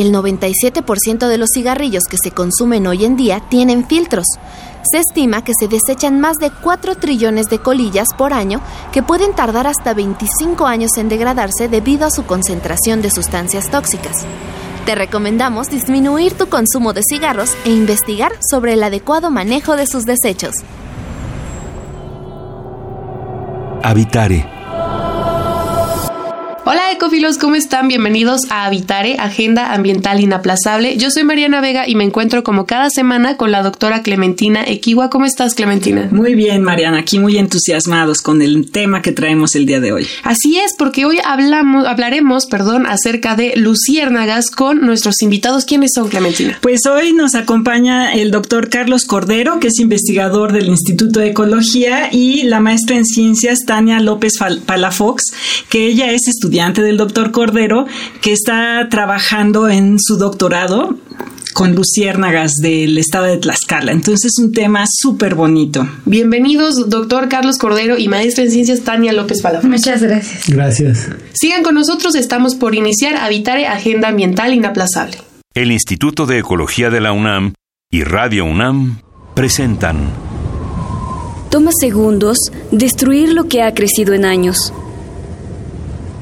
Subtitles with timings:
[0.00, 4.24] El 97% de los cigarrillos que se consumen hoy en día tienen filtros.
[4.90, 9.34] Se estima que se desechan más de 4 trillones de colillas por año que pueden
[9.34, 14.24] tardar hasta 25 años en degradarse debido a su concentración de sustancias tóxicas.
[14.86, 20.06] Te recomendamos disminuir tu consumo de cigarros e investigar sobre el adecuado manejo de sus
[20.06, 20.54] desechos.
[23.82, 24.59] Habitare
[27.00, 27.88] ecofilos, ¿cómo están?
[27.88, 30.98] Bienvenidos a Habitare, Agenda Ambiental Inaplazable.
[30.98, 35.08] Yo soy Mariana Vega y me encuentro como cada semana con la doctora Clementina Equiwa.
[35.08, 36.08] ¿Cómo estás, Clementina?
[36.10, 40.06] Muy bien, Mariana, aquí muy entusiasmados con el tema que traemos el día de hoy.
[40.24, 45.64] Así es, porque hoy hablamos, hablaremos, perdón, acerca de luciérnagas con nuestros invitados.
[45.64, 46.58] ¿Quiénes son, Clementina?
[46.60, 52.10] Pues hoy nos acompaña el doctor Carlos Cordero, que es investigador del Instituto de Ecología,
[52.12, 54.34] y la maestra en ciencias Tania López
[54.66, 55.22] Palafox,
[55.70, 57.86] que ella es estudiante del doctor Cordero,
[58.20, 60.98] que está trabajando en su doctorado
[61.54, 63.92] con luciérnagas del estado de Tlaxcala.
[63.92, 65.88] Entonces es un tema súper bonito.
[66.04, 69.70] Bienvenidos, doctor Carlos Cordero y maestra en ciencias Tania López Palafox.
[69.70, 70.48] Muchas gracias.
[70.48, 71.08] Gracias.
[71.32, 75.18] Sigan con nosotros, estamos por iniciar Habitare Agenda Ambiental Inaplazable.
[75.54, 77.54] El Instituto de Ecología de la UNAM
[77.90, 79.00] y Radio UNAM
[79.34, 80.10] presentan.
[81.50, 82.38] Toma segundos
[82.72, 84.72] destruir lo que ha crecido en años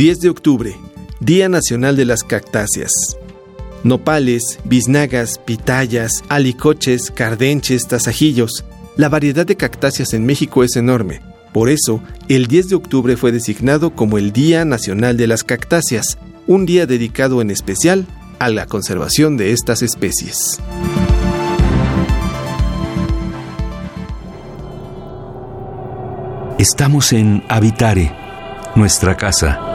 [0.00, 0.78] 10 de octubre,
[1.20, 3.18] Día Nacional de las Cactáceas.
[3.84, 8.64] Nopales, biznagas, pitayas, alicoches, cardenches, tasajillos.
[8.96, 11.20] La variedad de cactáceas en México es enorme.
[11.52, 16.16] Por eso, el 10 de octubre fue designado como el Día Nacional de las Cactáceas,
[16.46, 18.06] un día dedicado en especial
[18.38, 20.58] a la conservación de estas especies.
[26.58, 28.10] Estamos en Habitare,
[28.74, 29.69] nuestra casa.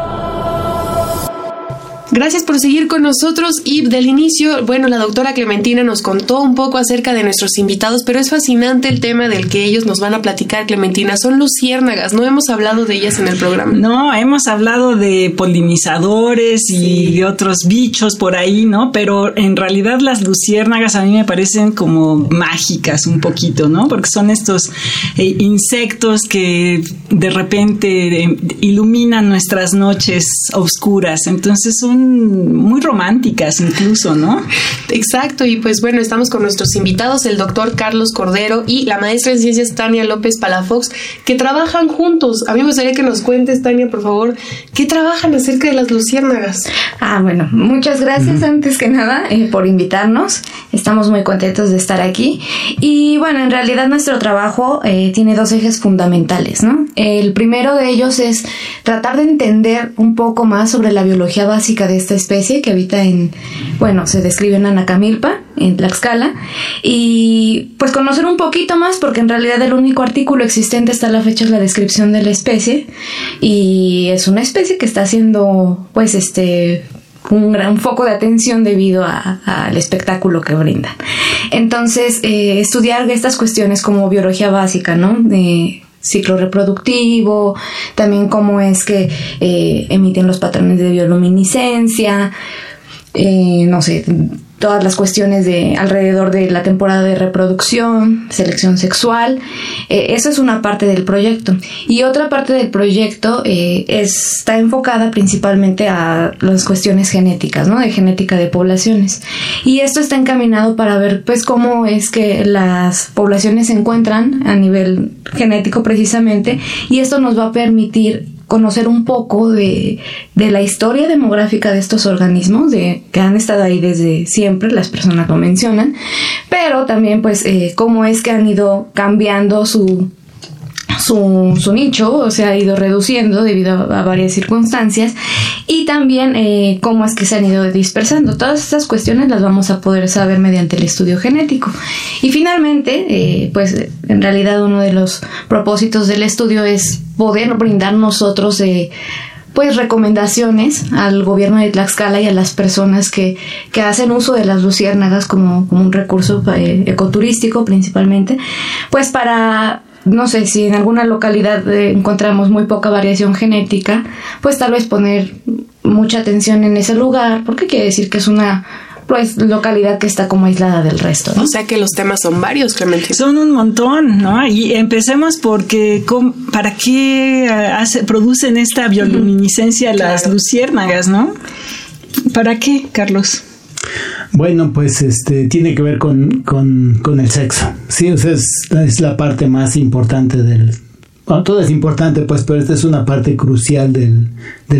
[2.16, 6.56] Gracias por seguir con nosotros y del inicio, bueno, la doctora Clementina nos contó un
[6.56, 10.14] poco acerca de nuestros invitados, pero es fascinante el tema del que ellos nos van
[10.14, 11.18] a platicar, Clementina.
[11.18, 13.74] Son luciérnagas, no hemos hablado de ellas en el programa.
[13.74, 18.94] No, hemos hablado de polinizadores y de otros bichos por ahí, ¿no?
[18.94, 23.90] Pero en realidad las luciérnagas a mí me parecen como mágicas un poquito, ¿no?
[23.90, 24.72] Porque son estos
[25.18, 26.82] eh, insectos que
[27.18, 31.28] de repente eh, iluminan nuestras noches oscuras.
[31.28, 34.42] Entonces son muy románticas incluso, ¿no?
[34.90, 39.32] Exacto, y pues bueno, estamos con nuestros invitados, el doctor Carlos Cordero y la maestra
[39.32, 40.90] en ciencias Tania López Palafox,
[41.24, 42.44] que trabajan juntos.
[42.48, 44.36] A mí me gustaría que nos cuentes, Tania, por favor,
[44.74, 46.64] ¿qué trabajan acerca de las luciérnagas?
[47.00, 50.42] Ah, bueno, muchas gracias antes que nada eh, por invitarnos.
[50.74, 52.42] Estamos muy contentos de estar aquí.
[52.82, 56.86] Y bueno, en realidad nuestro trabajo eh, tiene dos ejes fundamentales, ¿no?
[57.06, 58.46] El primero de ellos es
[58.82, 63.04] tratar de entender un poco más sobre la biología básica de esta especie que habita
[63.04, 63.30] en,
[63.78, 66.34] bueno, se describe en Anacamilpa, en Tlaxcala,
[66.82, 71.22] y pues conocer un poquito más porque en realidad el único artículo existente hasta la
[71.22, 72.88] fecha es la descripción de la especie
[73.40, 76.86] y es una especie que está siendo pues este
[77.30, 80.94] un gran foco de atención debido al espectáculo que brindan.
[81.52, 85.18] Entonces, eh, estudiar estas cuestiones como biología básica, ¿no?
[86.06, 87.56] Ciclo reproductivo,
[87.96, 89.10] también cómo es que
[89.40, 92.32] eh, emiten los patrones de bioluminiscencia,
[93.14, 94.06] eh, no sé,
[94.60, 99.40] todas las cuestiones de alrededor de la temporada de reproducción, selección sexual.
[99.90, 101.56] Eh, eso es una parte del proyecto.
[101.88, 107.80] Y otra parte del proyecto eh, está enfocada principalmente a las cuestiones genéticas, ¿no?
[107.80, 109.22] De genética de poblaciones.
[109.66, 114.56] Y esto está encaminado para ver, pues, cómo es que las poblaciones se encuentran a
[114.56, 116.60] nivel genético precisamente.
[116.90, 120.00] Y esto nos va a permitir conocer un poco de,
[120.36, 124.90] de, la historia demográfica de estos organismos, de, que han estado ahí desde siempre, las
[124.90, 125.96] personas lo mencionan,
[126.50, 130.10] pero también pues eh, cómo es que han ido cambiando su,
[131.00, 135.14] su, su, nicho, o sea, ha ido reduciendo debido a, varias circunstancias,
[135.68, 138.38] y también eh, cómo es que se han ido dispersando.
[138.38, 141.72] Todas estas cuestiones las vamos a poder saber mediante el estudio genético.
[142.22, 147.94] Y finalmente, eh, pues en realidad uno de los propósitos del estudio es poder brindar
[147.94, 148.92] nosotros eh,
[149.56, 153.38] pues recomendaciones al gobierno de Tlaxcala y a las personas que,
[153.72, 158.38] que hacen uso de las luciérnagas como, como un recurso ecoturístico principalmente,
[158.92, 164.04] pues para no sé si en alguna localidad eh, encontramos muy poca variación genética,
[164.42, 165.36] pues tal vez poner
[165.84, 168.66] mucha atención en ese lugar, porque quiere decir que es una
[169.08, 171.32] pues localidad que está como aislada del resto.
[171.40, 173.14] O sea que los temas son varios, Clemente.
[173.14, 174.48] Son un montón, ¿no?
[174.48, 176.04] Y empecemos porque
[176.52, 181.34] ¿para qué hace, producen esta bioluminiscencia las luciérnagas, no?
[182.34, 183.44] ¿Para qué, Carlos?
[184.32, 187.72] Bueno, pues este tiene que ver con, con, el sexo.
[187.88, 190.72] Sí, o sea, es, la parte más importante del.
[191.26, 194.28] Bueno, todo es importante, pues, pero esta es una parte crucial del,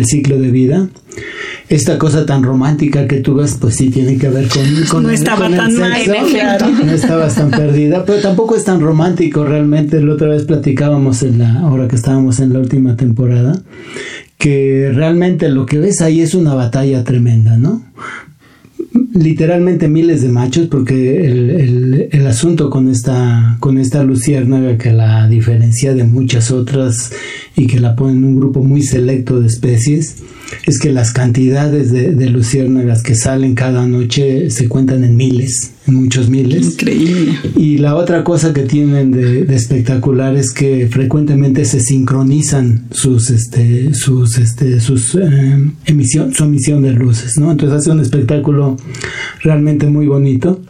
[0.04, 0.88] ciclo de vida.
[1.68, 5.10] Esta cosa tan romántica que tú ves, pues sí tiene que ver con, con no
[5.10, 6.84] estaba tan sexo.
[6.84, 10.00] no estabas tan perdida, pero tampoco es tan romántico realmente.
[10.00, 13.60] La otra vez platicábamos en la, ahora que estábamos en la última temporada,
[14.38, 17.82] que realmente lo que ves ahí es una batalla tremenda, ¿no?
[19.14, 25.28] Literalmente miles de machos porque el, el, asunto con esta con esta luciérnaga que la
[25.28, 27.12] diferencia de muchas otras
[27.56, 30.22] y que la pone en un grupo muy selecto de especies
[30.64, 35.72] es que las cantidades de, de luciérnagas que salen cada noche se cuentan en miles
[35.92, 36.72] muchos miles.
[36.72, 37.38] Increíble.
[37.56, 43.94] Y la otra cosa que tienen de, espectacular es que frecuentemente se sincronizan sus, este,
[43.94, 47.50] sus, este, sus eh, emisión, su emisión de luces, ¿no?
[47.50, 48.76] Entonces hace un espectáculo
[49.42, 50.60] realmente muy bonito.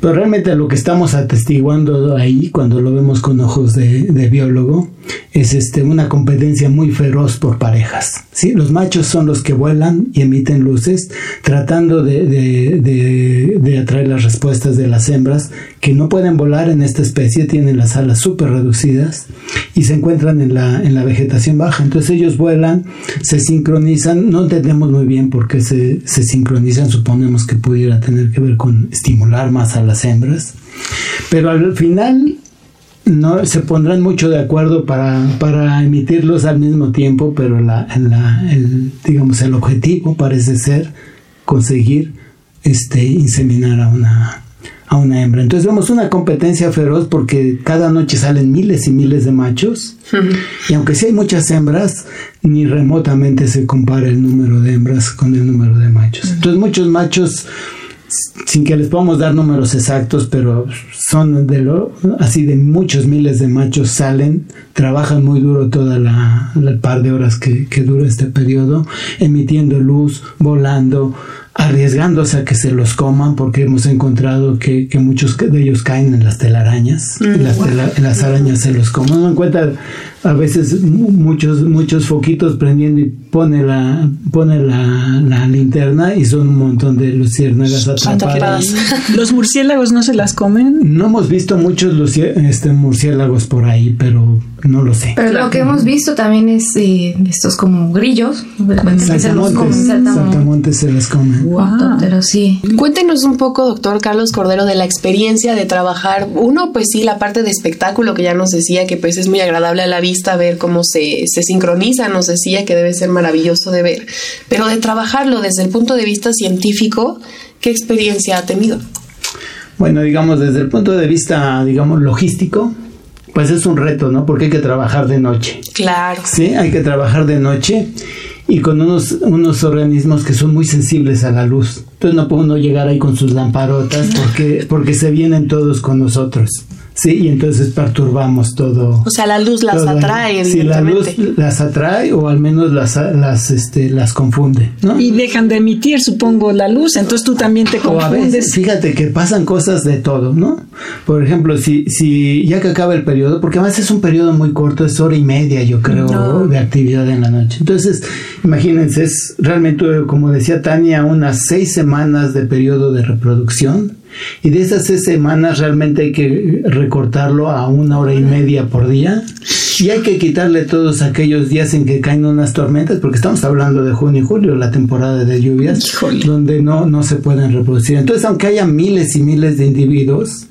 [0.00, 4.88] Pero realmente lo que estamos atestiguando ahí, cuando lo vemos con ojos de, biólogo,
[5.32, 8.24] es este, una competencia muy feroz por parejas.
[8.32, 8.52] ¿sí?
[8.52, 11.10] Los machos son los que vuelan y emiten luces,
[11.42, 15.50] tratando de, de, atraer las respuestas de las hembras,
[15.84, 19.26] que no pueden volar en esta especie, tienen las alas súper reducidas
[19.74, 21.84] y se encuentran en la, en la vegetación baja.
[21.84, 22.86] Entonces ellos vuelan,
[23.20, 28.30] se sincronizan, no entendemos muy bien por qué se, se sincronizan, suponemos que pudiera tener
[28.30, 30.54] que ver con estimular más a las hembras,
[31.28, 32.38] pero al final
[33.04, 37.86] no se pondrán mucho de acuerdo para, para emitirlos al mismo tiempo, pero la,
[38.50, 40.94] el, digamos el objetivo parece ser
[41.44, 42.14] conseguir
[42.62, 44.43] este inseminar a una
[44.94, 45.42] a una hembra.
[45.42, 49.96] Entonces vemos una competencia feroz porque cada noche salen miles y miles de machos
[50.68, 52.06] y aunque sí hay muchas hembras,
[52.42, 56.30] ni remotamente se compara el número de hembras con el número de machos.
[56.30, 57.46] Entonces muchos machos
[58.46, 63.38] sin que les podamos dar números exactos, pero son de lo, así de muchos miles
[63.40, 68.26] de machos salen, trabajan muy duro toda la, par de horas que, que dura este
[68.26, 68.86] periodo,
[69.18, 71.14] emitiendo luz, volando,
[71.54, 76.12] arriesgándose a que se los coman porque hemos encontrado que, que muchos de ellos caen
[76.12, 79.20] en las telarañas, mm, las, las, arañas se los comen.
[79.20, 79.72] No encuentra
[80.24, 86.48] a veces muchos muchos foquitos prendiendo y pone la pone la, la linterna y son
[86.48, 88.64] un montón de luciérnagas atrapadas.
[89.14, 90.80] ¿Los murciélagos no se las comen?
[90.96, 95.12] No hemos visto muchos este, murciélagos por ahí, pero no lo sé.
[95.14, 98.44] Pero lo que hemos visto también es eh, estos como grillos.
[98.56, 101.46] Saltamontes, saltamontes se las comen.
[102.00, 102.60] Pero sí.
[102.76, 106.28] Cuéntenos un poco, doctor Carlos Cordero, de la experiencia de trabajar.
[106.34, 109.40] Uno, pues sí, la parte de espectáculo que ya nos decía que pues es muy
[109.40, 113.70] agradable a la vista ver cómo se, se sincroniza, nos decía que debe ser maravilloso
[113.70, 114.06] de ver,
[114.48, 117.20] pero de trabajarlo desde el punto de vista científico,
[117.60, 118.78] ¿qué experiencia ha tenido?
[119.78, 122.72] Bueno, digamos, desde el punto de vista, digamos, logístico,
[123.32, 124.24] pues es un reto, ¿no?
[124.24, 125.60] Porque hay que trabajar de noche.
[125.72, 126.22] Claro.
[126.24, 127.88] Sí, hay que trabajar de noche
[128.46, 131.82] y con unos, unos organismos que son muy sensibles a la luz.
[131.94, 135.98] Entonces no puede uno llegar ahí con sus lamparotas porque, porque se vienen todos con
[135.98, 136.50] nosotros.
[136.94, 139.02] Sí, y entonces perturbamos todo.
[139.04, 142.96] O sea, la luz las atrae, Sí, la luz las atrae o al menos las,
[142.96, 144.98] las, este, las confunde, ¿no?
[145.00, 148.54] Y dejan de emitir, supongo, la luz, entonces tú también te confundes.
[148.54, 150.60] fíjate que pasan cosas de todo, ¿no?
[151.04, 154.52] Por ejemplo, si, si ya que acaba el periodo, porque además es un periodo muy
[154.52, 157.58] corto, es hora y media, yo creo, de actividad en la noche.
[157.58, 158.04] Entonces,
[158.44, 164.03] imagínense, es realmente, como decía Tania, unas seis semanas de periodo de reproducción
[164.42, 168.88] y de esas seis semanas realmente hay que recortarlo a una hora y media por
[168.88, 169.22] día.
[169.80, 173.84] Y hay que quitarle todos aquellos días en que caen unas tormentas, porque estamos hablando
[173.84, 175.92] de junio y julio, la temporada de lluvias,
[176.24, 177.98] donde no, no se pueden reproducir.
[177.98, 180.46] Entonces, aunque haya miles y miles de individuos,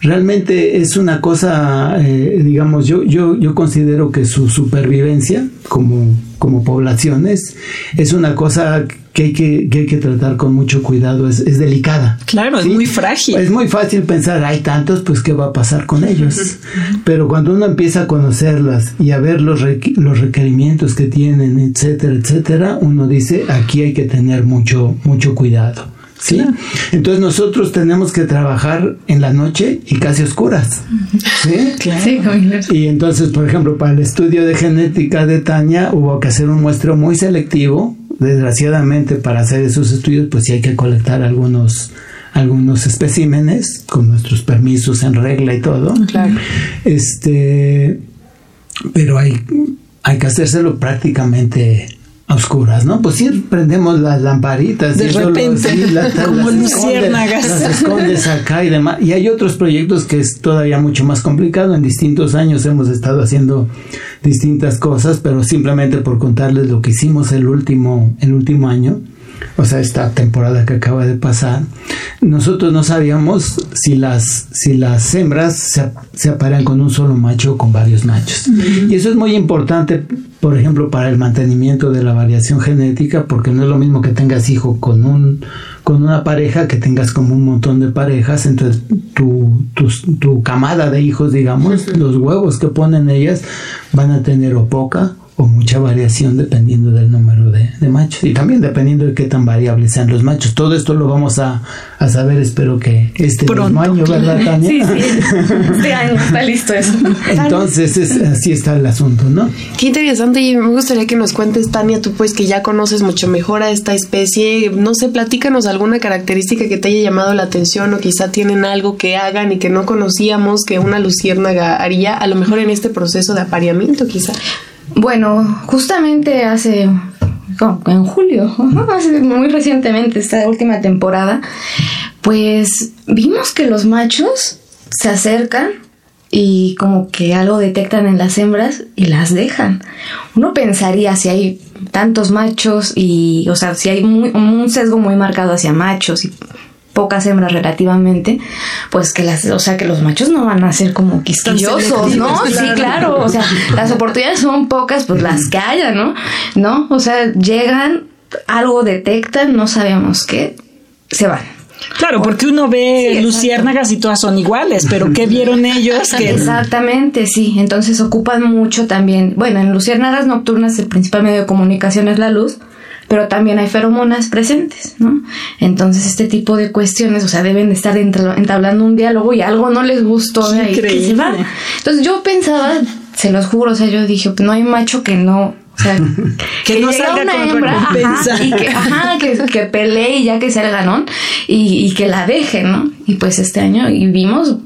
[0.00, 6.62] realmente es una cosa, eh, digamos, yo, yo, yo considero que su supervivencia como, como
[6.62, 7.56] poblaciones
[7.96, 11.58] es una cosa que hay que, que hay que tratar con mucho cuidado, es, es
[11.58, 12.18] delicada.
[12.26, 13.36] Claro, es muy frágil.
[13.36, 16.58] Es muy fácil pensar, hay tantos, pues qué va a pasar con ellos.
[17.04, 19.62] Pero cuando uno empieza a conocerlas y a ver los,
[19.96, 25.93] los requerimientos que tienen, etcétera, etcétera, uno dice, aquí hay que tener mucho, mucho cuidado.
[26.18, 26.42] ¿Sí?
[26.92, 30.82] Entonces nosotros tenemos que trabajar en la noche y casi oscuras.
[31.42, 32.20] ¿sí?
[32.70, 36.62] y entonces, por ejemplo, para el estudio de genética de Tania hubo que hacer un
[36.62, 37.96] muestreo muy selectivo.
[38.18, 41.90] Desgraciadamente, para hacer esos estudios, pues sí hay que colectar algunos
[42.32, 45.94] algunos especímenes con nuestros permisos en regla y todo.
[46.06, 46.34] Claro.
[46.84, 48.00] Este,
[48.92, 49.40] pero hay,
[50.02, 51.93] hay que hacérselo prácticamente
[52.28, 53.02] oscuras, ¿no?
[53.02, 57.44] Pues sí prendemos las lamparitas de y repente lo- sí, la- como las luciérnagas.
[57.44, 59.00] escondes, las escondes acá y demás.
[59.02, 61.74] Y hay otros proyectos que es todavía mucho más complicado.
[61.74, 63.68] En distintos años hemos estado haciendo
[64.22, 69.00] distintas cosas, pero simplemente por contarles lo que hicimos el último, el último año,
[69.56, 71.62] o sea, esta temporada que acaba de pasar,
[72.20, 77.54] nosotros no sabíamos si las, si las hembras se, se aparean con un solo macho
[77.54, 78.48] o con varios machos.
[78.88, 80.02] Y eso es muy importante,
[80.40, 84.10] por ejemplo, para el mantenimiento de la variación genética, porque no es lo mismo que
[84.10, 85.44] tengas hijo con un
[85.84, 88.82] con una pareja que tengas como un montón de parejas, entonces
[89.12, 93.42] tu, tu, tu camada de hijos, digamos, los huevos que ponen ellas
[93.92, 98.32] van a tener o poca o mucha variación dependiendo del número de, de machos y
[98.32, 100.54] también dependiendo de qué tan variables sean los machos.
[100.54, 101.60] Todo esto lo vamos a,
[101.98, 103.64] a saber, espero que este Pronto.
[103.64, 104.68] mismo año, ¿verdad, Tania?
[104.70, 105.04] Sí, sí.
[105.74, 106.92] Este año está listo eso.
[107.30, 109.50] Entonces, es- así está el asunto, ¿no?
[109.76, 113.26] Qué interesante y me gustaría que nos cuentes, Tania, tú pues que ya conoces mucho
[113.26, 117.92] mejor a esta especie, no sé, platícanos alguna característica que te haya llamado la atención
[117.92, 122.26] o quizá tienen algo que hagan y que no conocíamos que una luciérnaga haría, a
[122.28, 124.32] lo mejor en este proceso de apareamiento quizá.
[124.94, 126.82] Bueno, justamente hace
[127.86, 128.54] en julio,
[128.94, 131.40] hace muy recientemente, esta última temporada,
[132.20, 134.58] pues vimos que los machos
[134.90, 135.68] se acercan
[136.30, 139.82] y como que algo detectan en las hembras y las dejan.
[140.34, 141.60] Uno pensaría si hay
[141.92, 146.32] tantos machos y, o sea, si hay muy- un sesgo muy marcado hacia machos y
[146.94, 148.38] pocas hembras relativamente,
[148.88, 152.46] pues que las, o sea, que los machos no van a ser como quisquillosos, ¿no?
[152.46, 156.14] Sí, claro, o sea, las oportunidades son pocas, pues las que haya, ¿no?
[156.54, 156.86] ¿No?
[156.90, 158.04] O sea, llegan,
[158.46, 160.56] algo detectan, no sabemos qué,
[161.10, 161.42] se van.
[161.98, 166.12] Claro, porque uno ve Sí, luciérnagas y todas son iguales, pero ¿qué vieron ellos?
[166.16, 167.56] Que Exactamente, sí.
[167.58, 169.34] Entonces ocupan mucho también.
[169.36, 172.58] Bueno, en luciérnagas nocturnas el principal medio de comunicación es la luz,
[173.14, 175.22] pero también hay feromonas presentes, ¿no?
[175.60, 179.70] Entonces este tipo de cuestiones, o sea, deben de estar entablando un diálogo y algo
[179.70, 181.22] no les gustó de ahí que se Increíble.
[181.22, 181.32] va.
[181.78, 182.72] Entonces yo pensaba,
[183.14, 185.54] se los juro, o sea, yo dije, pues no hay macho que no.
[185.78, 185.96] O sea,
[186.64, 188.34] Que no salga con recompensa.
[188.34, 191.06] ajá, y que, ajá, que, que pelee y ya que sea el ganón
[191.46, 192.90] y, y que la deje, ¿no?
[193.06, 194.56] Y pues este año y vimos,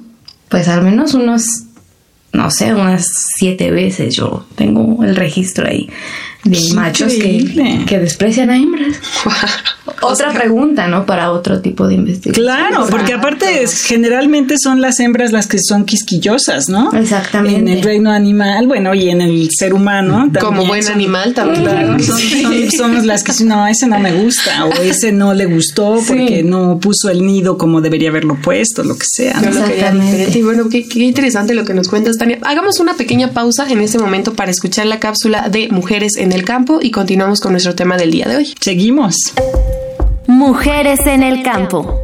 [0.49, 1.45] pues al menos unos,
[2.33, 5.90] no sé, unas siete veces yo tengo el registro ahí
[6.45, 8.97] de Qué machos que, que desprecian a hembras.
[10.00, 11.07] Otra pregunta, ¿no?
[11.07, 12.45] Para otro tipo de investigación.
[12.47, 16.92] Claro, porque aparte es- generalmente son las hembras las que son quisquillosas, ¿no?
[16.92, 17.59] Exactamente.
[17.59, 20.45] En el reino animal, bueno, y en el ser humano también.
[20.45, 21.62] Como buen son- animal también.
[21.64, 25.35] Claro, son- son- somos las que dicen, no, ese no me gusta, o ese no
[25.35, 29.40] le gustó porque no puso el nido como debería haberlo puesto, lo que sea.
[29.40, 29.49] ¿no?
[29.49, 30.04] Exactamente.
[30.12, 30.38] diferente.
[30.38, 32.38] Y bueno, qué, qué interesante lo que nos cuentas, Tania.
[32.42, 36.44] Hagamos una pequeña pausa en este momento para escuchar la cápsula de Mujeres en el
[36.44, 38.54] Campo y continuamos con nuestro tema del día de hoy.
[38.61, 39.32] Seguimos.
[40.26, 41.99] Mujeres en el campo.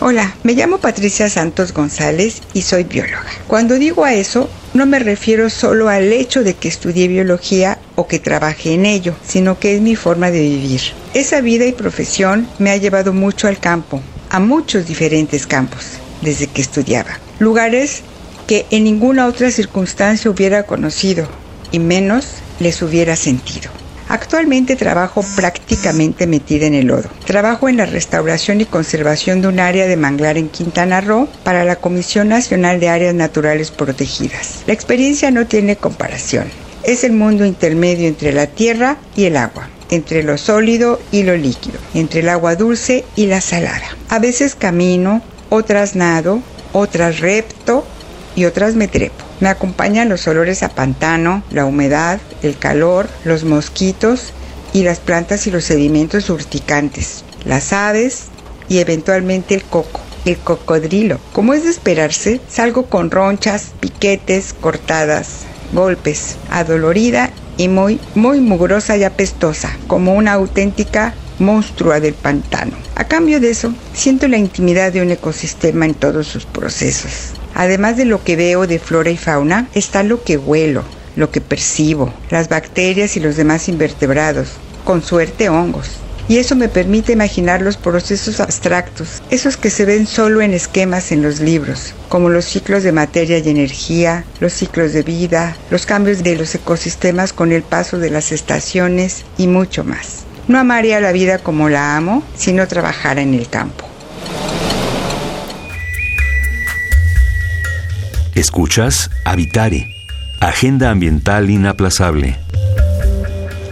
[0.00, 3.24] Hola, me llamo Patricia Santos González y soy bióloga.
[3.46, 8.06] Cuando digo a eso, no me refiero solo al hecho de que estudié biología o
[8.06, 10.82] que trabaje en ello, sino que es mi forma de vivir.
[11.14, 16.48] Esa vida y profesión me ha llevado mucho al campo, a muchos diferentes campos, desde
[16.48, 17.18] que estudiaba.
[17.38, 18.02] Lugares
[18.46, 21.26] que en ninguna otra circunstancia hubiera conocido
[21.72, 22.26] y menos
[22.60, 23.70] les hubiera sentido.
[24.08, 27.08] Actualmente trabajo prácticamente metida en el lodo.
[27.24, 31.64] Trabajo en la restauración y conservación de un área de manglar en Quintana Roo para
[31.64, 34.62] la Comisión Nacional de Áreas Naturales Protegidas.
[34.66, 36.44] La experiencia no tiene comparación.
[36.84, 39.68] Es el mundo intermedio entre la tierra y el agua.
[39.90, 43.96] entre lo sólido y lo líquido, entre el agua dulce y la salada.
[44.08, 46.40] A veces camino, otras nado,
[46.72, 47.84] otras repto
[48.34, 49.24] y otras me trepo.
[49.40, 54.32] Me acompañan los olores a pantano, la humedad, el calor, los mosquitos
[54.72, 58.24] y las plantas y los sedimentos urticantes, las aves
[58.68, 61.18] y eventualmente el coco el cocodrilo.
[61.32, 68.96] Como es de esperarse, salgo con ronchas, piquetes, cortadas, golpes, adolorida y muy, muy mugrosa
[68.96, 72.76] y apestosa, como una auténtica monstrua del pantano.
[72.94, 77.32] A cambio de eso, siento la intimidad de un ecosistema en todos sus procesos.
[77.54, 80.82] Además de lo que veo de flora y fauna, está lo que huelo,
[81.16, 84.48] lo que percibo, las bacterias y los demás invertebrados,
[84.84, 90.06] con suerte hongos y eso me permite imaginar los procesos abstractos, esos que se ven
[90.06, 94.92] solo en esquemas en los libros, como los ciclos de materia y energía, los ciclos
[94.92, 99.84] de vida, los cambios de los ecosistemas con el paso de las estaciones y mucho
[99.84, 100.25] más.
[100.48, 103.84] No amaría la vida como la amo si no trabajara en el campo.
[108.34, 109.88] Escuchas Habitare,
[110.40, 112.38] Agenda Ambiental Inaplazable.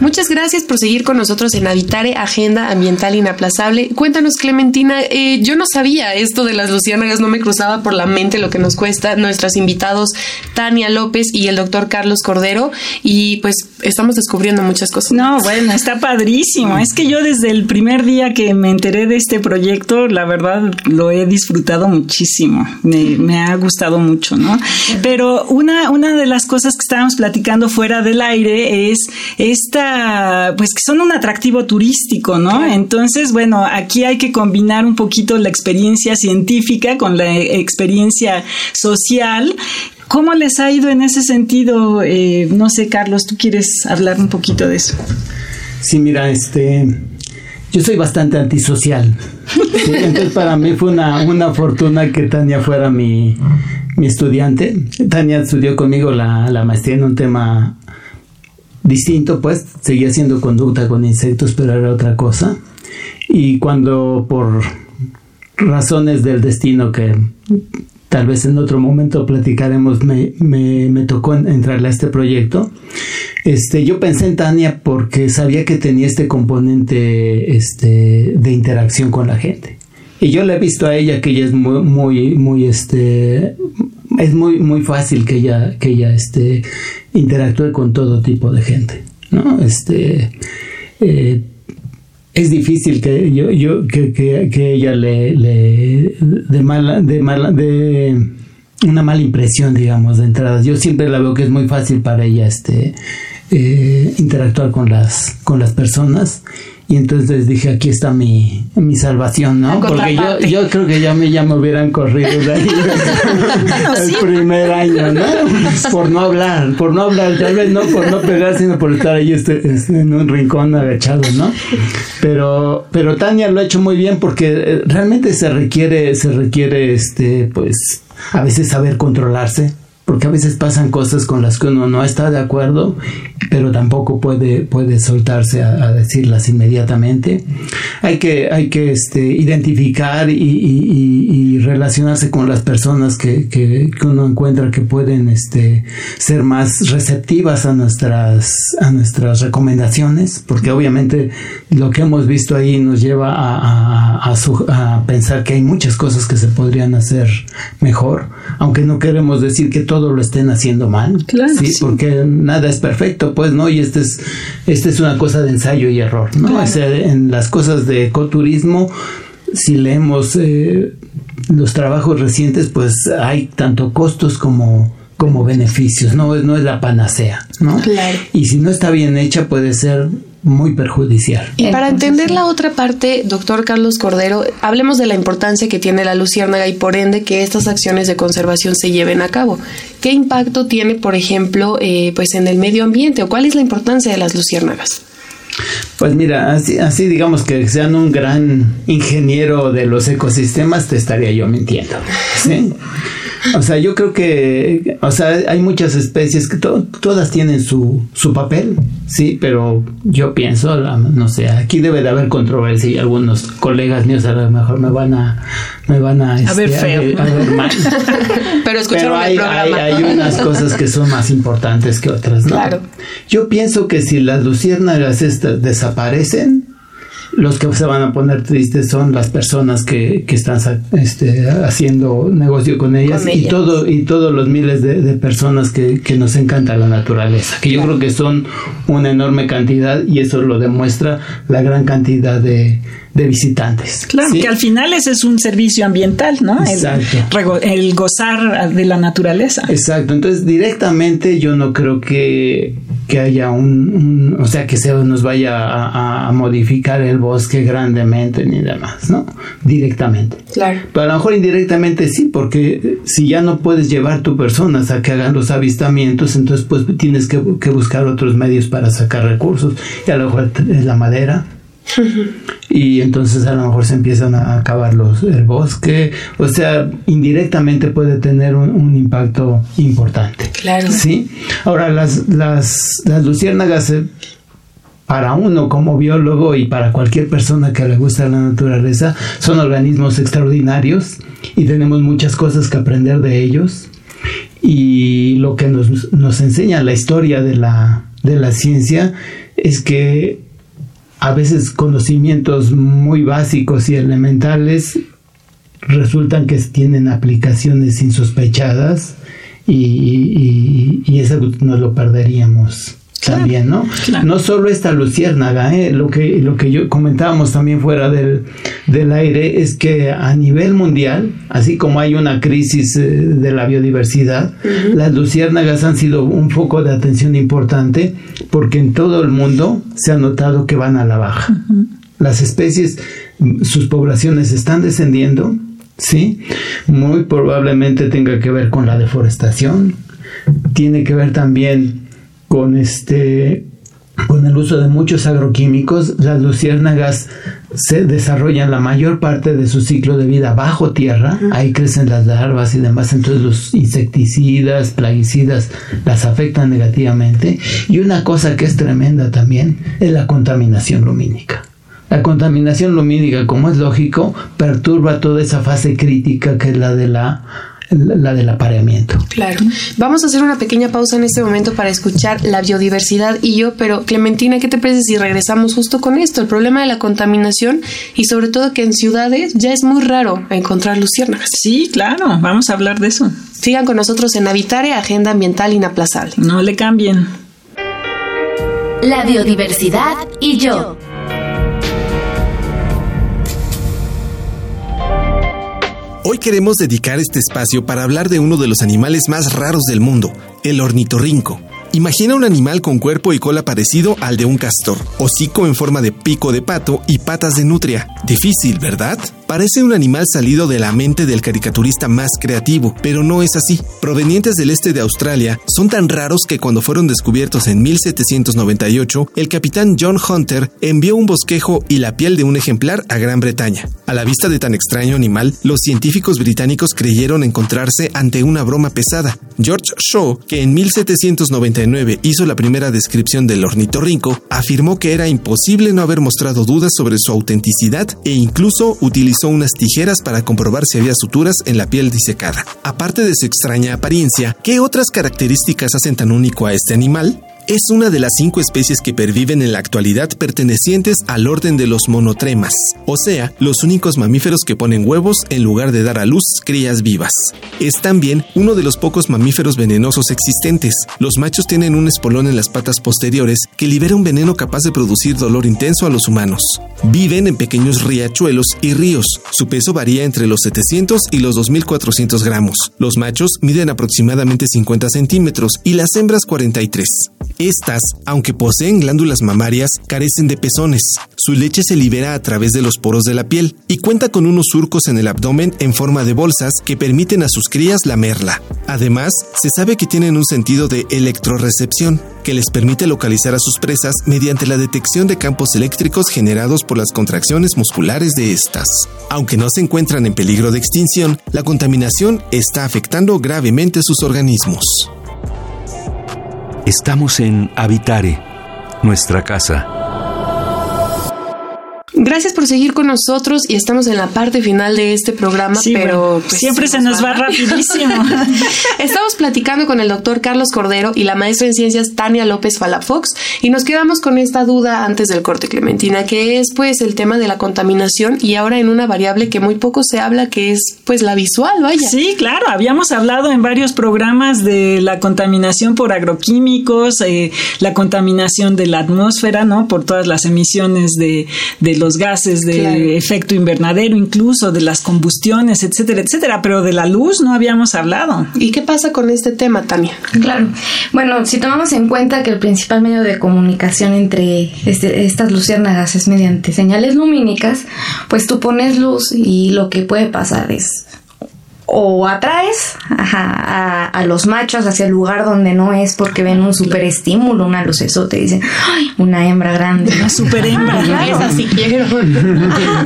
[0.00, 3.90] Muchas gracias por seguir con nosotros en Habitare, Agenda Ambiental Inaplazable.
[3.95, 8.04] Cuéntanos, Clementina, eh, yo no sabía esto de las luciérnagas, no me cruzaba por la
[8.04, 10.11] mente lo que nos cuesta nuestros invitados
[10.54, 12.71] Tania López y el doctor Carlos Cordero,
[13.02, 15.12] y pues estamos descubriendo muchas cosas.
[15.12, 16.78] No, bueno, está padrísimo.
[16.78, 20.72] Es que yo desde el primer día que me enteré de este proyecto, la verdad
[20.86, 22.66] lo he disfrutado muchísimo.
[22.82, 24.58] Me, me ha gustado mucho, ¿no?
[25.02, 28.98] Pero una, una de las cosas que estábamos platicando fuera del aire es
[29.38, 32.64] esta pues que son un atractivo turístico, ¿no?
[32.64, 39.54] Entonces, bueno, aquí hay que combinar un poquito la experiencia científica con la experiencia social
[40.08, 42.02] ¿Cómo les ha ido en ese sentido?
[42.02, 44.94] Eh, no sé, Carlos, ¿tú quieres hablar un poquito de eso?
[45.80, 46.87] Sí, mira, este,
[47.73, 49.16] yo soy bastante antisocial.
[49.87, 53.37] entonces para mí fue una, una fortuna que Tania fuera mi,
[53.96, 54.76] mi estudiante.
[55.08, 57.76] Tania estudió conmigo la, la maestría en un tema
[58.82, 62.56] distinto, pues seguía haciendo conducta con insectos, pero era otra cosa.
[63.28, 64.62] Y cuando por
[65.56, 67.17] razones del destino que
[68.14, 72.70] tal vez en otro momento platicaremos, me, me, me tocó entrarle a este proyecto.
[73.44, 79.26] Este, yo pensé en Tania porque sabía que tenía este componente este, de interacción con
[79.26, 79.78] la gente.
[80.20, 83.56] Y yo le he visto a ella que ella es muy, muy, muy, este,
[84.16, 86.62] es muy, muy fácil que ella, que ella, este,
[87.14, 89.60] interactúe con todo tipo de gente, ¿no?
[89.60, 90.30] Este,
[91.00, 91.42] eh,
[92.34, 98.30] es difícil que yo, yo que, que, ella le, le, de mala, de mala, de
[98.86, 100.60] una mala impresión, digamos, de entrada.
[100.60, 102.94] Yo siempre la veo que es muy fácil para ella, este,
[103.52, 106.42] eh, interactuar con las, con las personas
[106.86, 109.80] y entonces dije, aquí está mi, mi salvación, ¿no?
[109.80, 112.68] Porque yo, yo creo que ya me, ya me hubieran corrido de ahí
[114.08, 115.25] el primer año, ¿no?
[115.90, 119.16] Por no hablar, por no hablar, tal vez no por no pegar, sino por estar
[119.16, 121.50] ahí este, este, en un rincón agachado, ¿no?
[122.20, 126.92] Pero, pero Tania lo ha hecho muy bien porque eh, realmente se requiere, se requiere,
[126.92, 129.73] este, pues, a veces saber controlarse
[130.04, 132.97] porque a veces pasan cosas con las que uno no está de acuerdo,
[133.50, 137.43] pero tampoco puede, puede soltarse a, decirlas inmediatamente.
[138.02, 144.71] Hay que, hay que este, identificar y, relacionarse con las personas que, que, uno encuentra
[144.71, 145.84] que pueden este,
[146.19, 151.30] ser más receptivas a nuestras, a nuestras recomendaciones, porque obviamente
[151.71, 154.34] lo que hemos visto ahí nos lleva a, a,
[154.69, 157.28] a pensar que hay muchas cosas que se podrían hacer
[157.80, 161.25] mejor, aunque no queremos decir que todo lo estén haciendo mal.
[161.26, 161.52] Claro.
[161.59, 161.73] ¿sí?
[161.80, 163.69] Porque nada es perfecto, pues, ¿no?
[163.69, 164.21] Y este es,
[164.67, 166.63] este es una cosa de ensayo y error, ¿no?
[166.63, 168.91] O sea, en las cosas de ecoturismo,
[169.52, 170.95] si leemos eh,
[171.49, 177.47] los trabajos recientes, pues hay tanto costos como como beneficios, no, no es la panacea,
[177.61, 177.78] ¿no?
[177.80, 178.19] Claro.
[178.33, 180.09] Y si no está bien hecha puede ser
[180.45, 181.52] muy perjudicial.
[181.57, 186.04] Y para entender la otra parte, doctor Carlos Cordero, hablemos de la importancia que tiene
[186.04, 189.59] la luciérnaga y por ende que estas acciones de conservación se lleven a cabo.
[190.02, 193.63] ¿Qué impacto tiene, por ejemplo, eh, pues en el medio ambiente o cuál es la
[193.63, 195.00] importancia de las luciérnagas?
[195.99, 201.30] Pues mira, así, así digamos que sean un gran ingeniero de los ecosistemas, te estaría
[201.30, 201.97] yo mintiendo.
[202.43, 202.73] ¿sí?
[203.57, 208.33] O sea, yo creo que, o sea, hay muchas especies que todas tienen su, su
[208.33, 208.76] papel,
[209.07, 214.25] sí, pero yo pienso, no sé, aquí debe de haber controversia y algunos colegas míos
[214.25, 215.43] a lo mejor me van a,
[215.89, 217.21] me van a, a ver este, feo.
[217.21, 217.71] A, ver mal.
[218.65, 219.76] pero escucharon hay, el programa.
[219.76, 222.52] Hay, hay, unas cosas que son más importantes que otras, ¿no?
[222.52, 222.80] Claro.
[223.28, 226.74] Yo pienso que si las luciérnagas estas desaparecen,
[227.36, 230.58] los que se van a poner tristes son las personas que, que están
[230.92, 235.70] este, haciendo negocio con ellas, Con y todo y todos los miles de, de personas
[235.70, 238.47] que, que nos encanta la naturaleza que yo creo que son
[238.86, 242.80] una enorme cantidad y eso lo demuestra la gran cantidad de,
[243.14, 244.40] de visitantes Claro, ¿sí?
[244.40, 246.62] que al final ese es un servicio ambiental, ¿no?
[246.64, 247.58] Exacto.
[247.62, 249.62] el gozar de la naturaleza.
[249.68, 252.75] Exacto, entonces directamente yo no creo que,
[253.06, 255.56] que haya un, un- o sea, que se nos vaya
[256.28, 259.26] a, modificar el bosque grandemente ni demás, ¿no?
[259.64, 260.36] Directamente.
[260.52, 260.80] Claro.
[260.93, 265.02] Pero a lo mejor indirectamente sí, porque si ya no puedes llevar tu personas a
[265.02, 269.75] que hagan los avistamientos, entonces pues tienes que, que buscar otros medios para sacar recursos.
[270.06, 271.45] Y a lo mejor es la madera,
[272.68, 277.88] y entonces a lo mejor se empiezan a acabar los, el bosque, o sea, indirectamente
[277.88, 280.50] puede tener un, un impacto importante.
[280.60, 280.90] Claro.
[280.90, 281.30] Sí.
[281.64, 284.04] Ahora, las, las, las luciérnagas, eh,
[285.06, 290.18] para uno como biólogo y para cualquier persona que le gusta la naturaleza, son organismos
[290.18, 291.18] extraordinarios
[291.56, 293.88] y tenemos muchas cosas que aprender de ellos.
[294.62, 299.12] Y lo que nos, nos enseña la historia de la, de la ciencia
[299.56, 300.44] es que
[301.25, 304.99] a veces conocimientos muy básicos y elementales
[305.80, 309.15] resultan que tienen aplicaciones insospechadas
[309.67, 313.87] y, eso nos lo perderíamos también, ¿no?
[314.04, 314.26] claro.
[314.26, 315.93] No solo esta luciérnaga, ¿eh?
[315.93, 318.45] lo que lo que yo comentábamos también fuera del,
[318.87, 323.67] del aire es que a nivel mundial, así como hay una crisis eh, de la
[323.67, 324.54] biodiversidad,
[324.95, 328.15] las luciérnagas han sido un foco de atención importante
[328.50, 331.56] porque en todo el mundo se ha notado que van a la baja.
[332.19, 332.99] Las especies,
[333.63, 335.56] sus poblaciones están descendiendo,
[335.99, 336.41] ¿sí?
[336.87, 339.95] Muy probablemente tenga que ver con la deforestación,
[340.73, 342.03] tiene que ver también
[342.54, 343.67] con este
[344.28, 347.28] con el uso de muchos agroquímicos, las luciérnagas
[347.75, 352.26] se desarrollan la mayor parte de su ciclo de vida bajo tierra, ahí crecen las
[352.26, 355.73] larvas y demás, entonces los insecticidas, plaguicidas
[356.04, 357.58] las afectan negativamente.
[357.88, 361.64] Y una cosa que es tremenda también es la contaminación lumínica.
[362.08, 367.08] La contaminación lumínica, como es lógico, perturba toda esa fase crítica que es la de
[367.08, 367.43] la
[367.90, 369.18] la del apareamiento.
[369.28, 369.60] Claro.
[369.97, 373.75] Vamos a hacer una pequeña pausa en este momento para escuchar la biodiversidad y yo,
[373.75, 376.40] pero Clementina, ¿qué te parece si regresamos justo con esto?
[376.40, 377.82] El problema de la contaminación
[378.14, 381.50] y sobre todo que en ciudades ya es muy raro encontrar luciérnagas.
[381.52, 383.30] Sí, claro, vamos a hablar de eso.
[383.52, 386.34] Sigan con nosotros en Habitare, Agenda Ambiental Inaplazable.
[386.36, 387.26] No le cambien.
[389.02, 390.97] La biodiversidad y yo.
[396.26, 400.00] Hoy queremos dedicar este espacio para hablar de uno de los animales más raros del
[400.00, 400.32] mundo,
[400.63, 401.60] el ornitorrinco.
[401.95, 406.02] Imagina un animal con cuerpo y cola parecido al de un castor, hocico en forma
[406.02, 408.09] de pico de pato y patas de nutria.
[408.26, 409.17] Difícil, ¿verdad?
[409.47, 413.80] Parece un animal salido de la mente del caricaturista más creativo, pero no es así.
[414.00, 419.49] Provenientes del este de Australia, son tan raros que cuando fueron descubiertos en 1798, el
[419.49, 423.89] capitán John Hunter envió un bosquejo y la piel de un ejemplar a Gran Bretaña.
[424.07, 428.91] A la vista de tan extraño animal, los científicos británicos creyeron encontrarse ante una broma
[428.91, 429.39] pesada.
[429.63, 430.75] George Shaw, que en
[431.86, 436.92] 1799 hizo la primera descripción del ornitorrinco, afirmó que era imposible no haber mostrado dudas
[436.97, 441.88] sobre su autenticidad e incluso utilizó unas tijeras para comprobar si había suturas en la
[441.88, 442.64] piel disecada.
[442.82, 447.42] Aparte de su extraña apariencia, ¿qué otras características hacen tan único a este animal?
[447.66, 451.86] Es una de las cinco especies que perviven en la actualidad pertenecientes al orden de
[451.86, 452.74] los monotremas,
[453.06, 457.00] o sea, los únicos mamíferos que ponen huevos en lugar de dar a luz crías
[457.00, 457.32] vivas.
[457.80, 460.92] Es también uno de los pocos mamíferos venenosos existentes.
[461.18, 464.92] Los machos tienen un espolón en las patas posteriores que libera un veneno capaz de
[464.92, 466.60] producir dolor intenso a los humanos.
[467.04, 469.40] Viven en pequeños riachuelos y ríos.
[469.52, 472.76] Su peso varía entre los 700 y los 2400 gramos.
[472.98, 477.30] Los machos miden aproximadamente 50 centímetros y las hembras 43.
[477.58, 481.02] Estas, aunque poseen glándulas mamarias, carecen de pezones.
[481.36, 484.47] Su leche se libera a través de los poros de la piel y cuenta con
[484.47, 488.60] unos surcos en el abdomen en forma de bolsas que permiten a sus crías lamerla.
[488.86, 493.78] Además, se sabe que tienen un sentido de electrorecepción, que les permite localizar a sus
[493.80, 498.86] presas mediante la detección de campos eléctricos generados por las contracciones musculares de estas.
[499.30, 504.84] Aunque no se encuentran en peligro de extinción, la contaminación está afectando gravemente sus organismos.
[506.86, 508.38] Estamos en Habitare,
[509.02, 510.03] nuestra casa.
[512.25, 516.41] Gracias por seguir con nosotros y estamos en la parte final de este programa, pero
[516.49, 518.15] pues, siempre se nos, va, rapidísimo.
[518.99, 523.34] estamos platicando con el doctor Carlos Cordero y la maestra en ciencias Tania López Falafox
[523.60, 527.37] y nos quedamos con esta duda antes del corte Clementina, que es pues el tema
[527.37, 530.97] de la contaminación y ahora en una variable que muy poco se habla, que es
[531.04, 532.08] pues la visual, vaya.
[532.08, 538.76] Sí, claro, habíamos hablado en varios programas de la contaminación por agroquímicos, eh, la contaminación
[538.76, 539.89] de la atmósfera, ¿no?
[539.89, 541.47] Por todas las emisiones de,
[541.80, 547.06] de los gases de efecto invernadero, incluso de las combustiones, etcétera, etcétera, pero de la
[547.06, 548.46] luz no habíamos hablado.
[548.54, 550.12] ¿Y qué pasa con este tema, Tania?
[550.32, 550.68] Claro.
[551.12, 556.14] Bueno, si tomamos en cuenta que el principal medio de comunicación entre este, estas luciérnagas
[556.14, 557.84] es mediante señales lumínicas,
[558.28, 561.06] pues tú pones luz y lo que puede pasar es
[561.86, 567.04] o atraes a, los machos hacia el lugar donde no es porque ven un super
[567.04, 569.10] estímulo, una te dicen, ¡ay!
[569.18, 570.12] Una hembra grande.
[570.16, 571.02] Una super hembra.
[571.75, 572.06] quiero.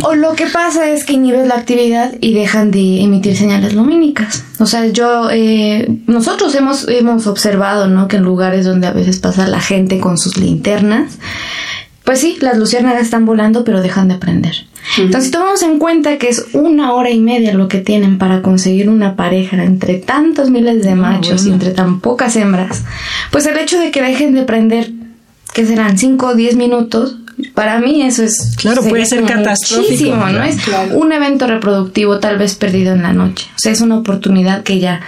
[0.02, 4.44] o lo que pasa es que inhibes la actividad y dejan de emitir señales lumínicas.
[4.60, 8.06] O sea, yo, eh, nosotros hemos, hemos observado, ¿no?
[8.06, 11.18] Que en lugares donde a veces pasa la gente con sus linternas,
[12.08, 14.64] pues sí, las luciérnagas están volando, pero dejan de prender.
[14.96, 18.40] Entonces, si tomamos en cuenta que es una hora y media lo que tienen para
[18.40, 22.82] conseguir una pareja entre tantos miles de machos y entre tan pocas hembras,
[23.30, 24.90] pues el hecho de que dejen de prender,
[25.52, 27.18] que serán 5 o 10 minutos,
[27.52, 30.16] para mí eso es claro puede ser catastrófico.
[30.16, 30.56] no es
[30.94, 33.48] un evento reproductivo tal vez perdido en la noche.
[33.54, 35.02] O sea es una oportunidad que ya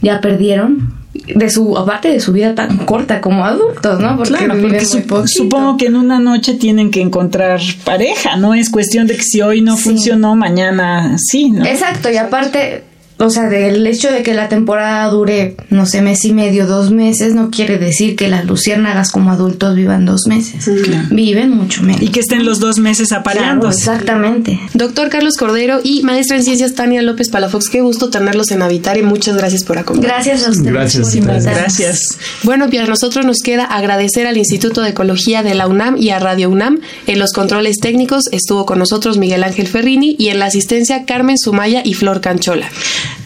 [0.00, 0.94] ya perdieron
[1.26, 4.16] de su aparte de su vida tan corta como adultos, ¿no?
[4.16, 9.06] Porque, claro, porque supongo que en una noche tienen que encontrar pareja, no es cuestión
[9.06, 11.64] de que si hoy no funcionó, mañana sí, ¿no?
[11.64, 12.84] Exacto, y aparte
[13.18, 16.90] o sea, del hecho de que la temporada dure, no sé, mes y medio, dos
[16.90, 20.68] meses, no quiere decir que las luciérnagas como adultos vivan dos meses.
[21.10, 22.02] Viven mucho menos.
[22.02, 23.68] Y que estén los dos meses apareando.
[23.68, 24.60] exactamente.
[24.74, 28.98] Doctor Carlos Cordero y maestra en ciencias Tania López Palafox, qué gusto tenerlos en Habitar
[28.98, 30.26] y muchas gracias por acompañarnos.
[30.26, 30.72] Gracias a ustedes.
[30.72, 31.14] Gracias.
[31.44, 32.18] Gracias.
[32.42, 36.10] Bueno, pues a nosotros nos queda agradecer al Instituto de Ecología de la UNAM y
[36.10, 36.80] a Radio UNAM.
[37.06, 41.38] En los controles técnicos estuvo con nosotros Miguel Ángel Ferrini y en la asistencia Carmen
[41.38, 42.68] Sumaya y Flor Canchola.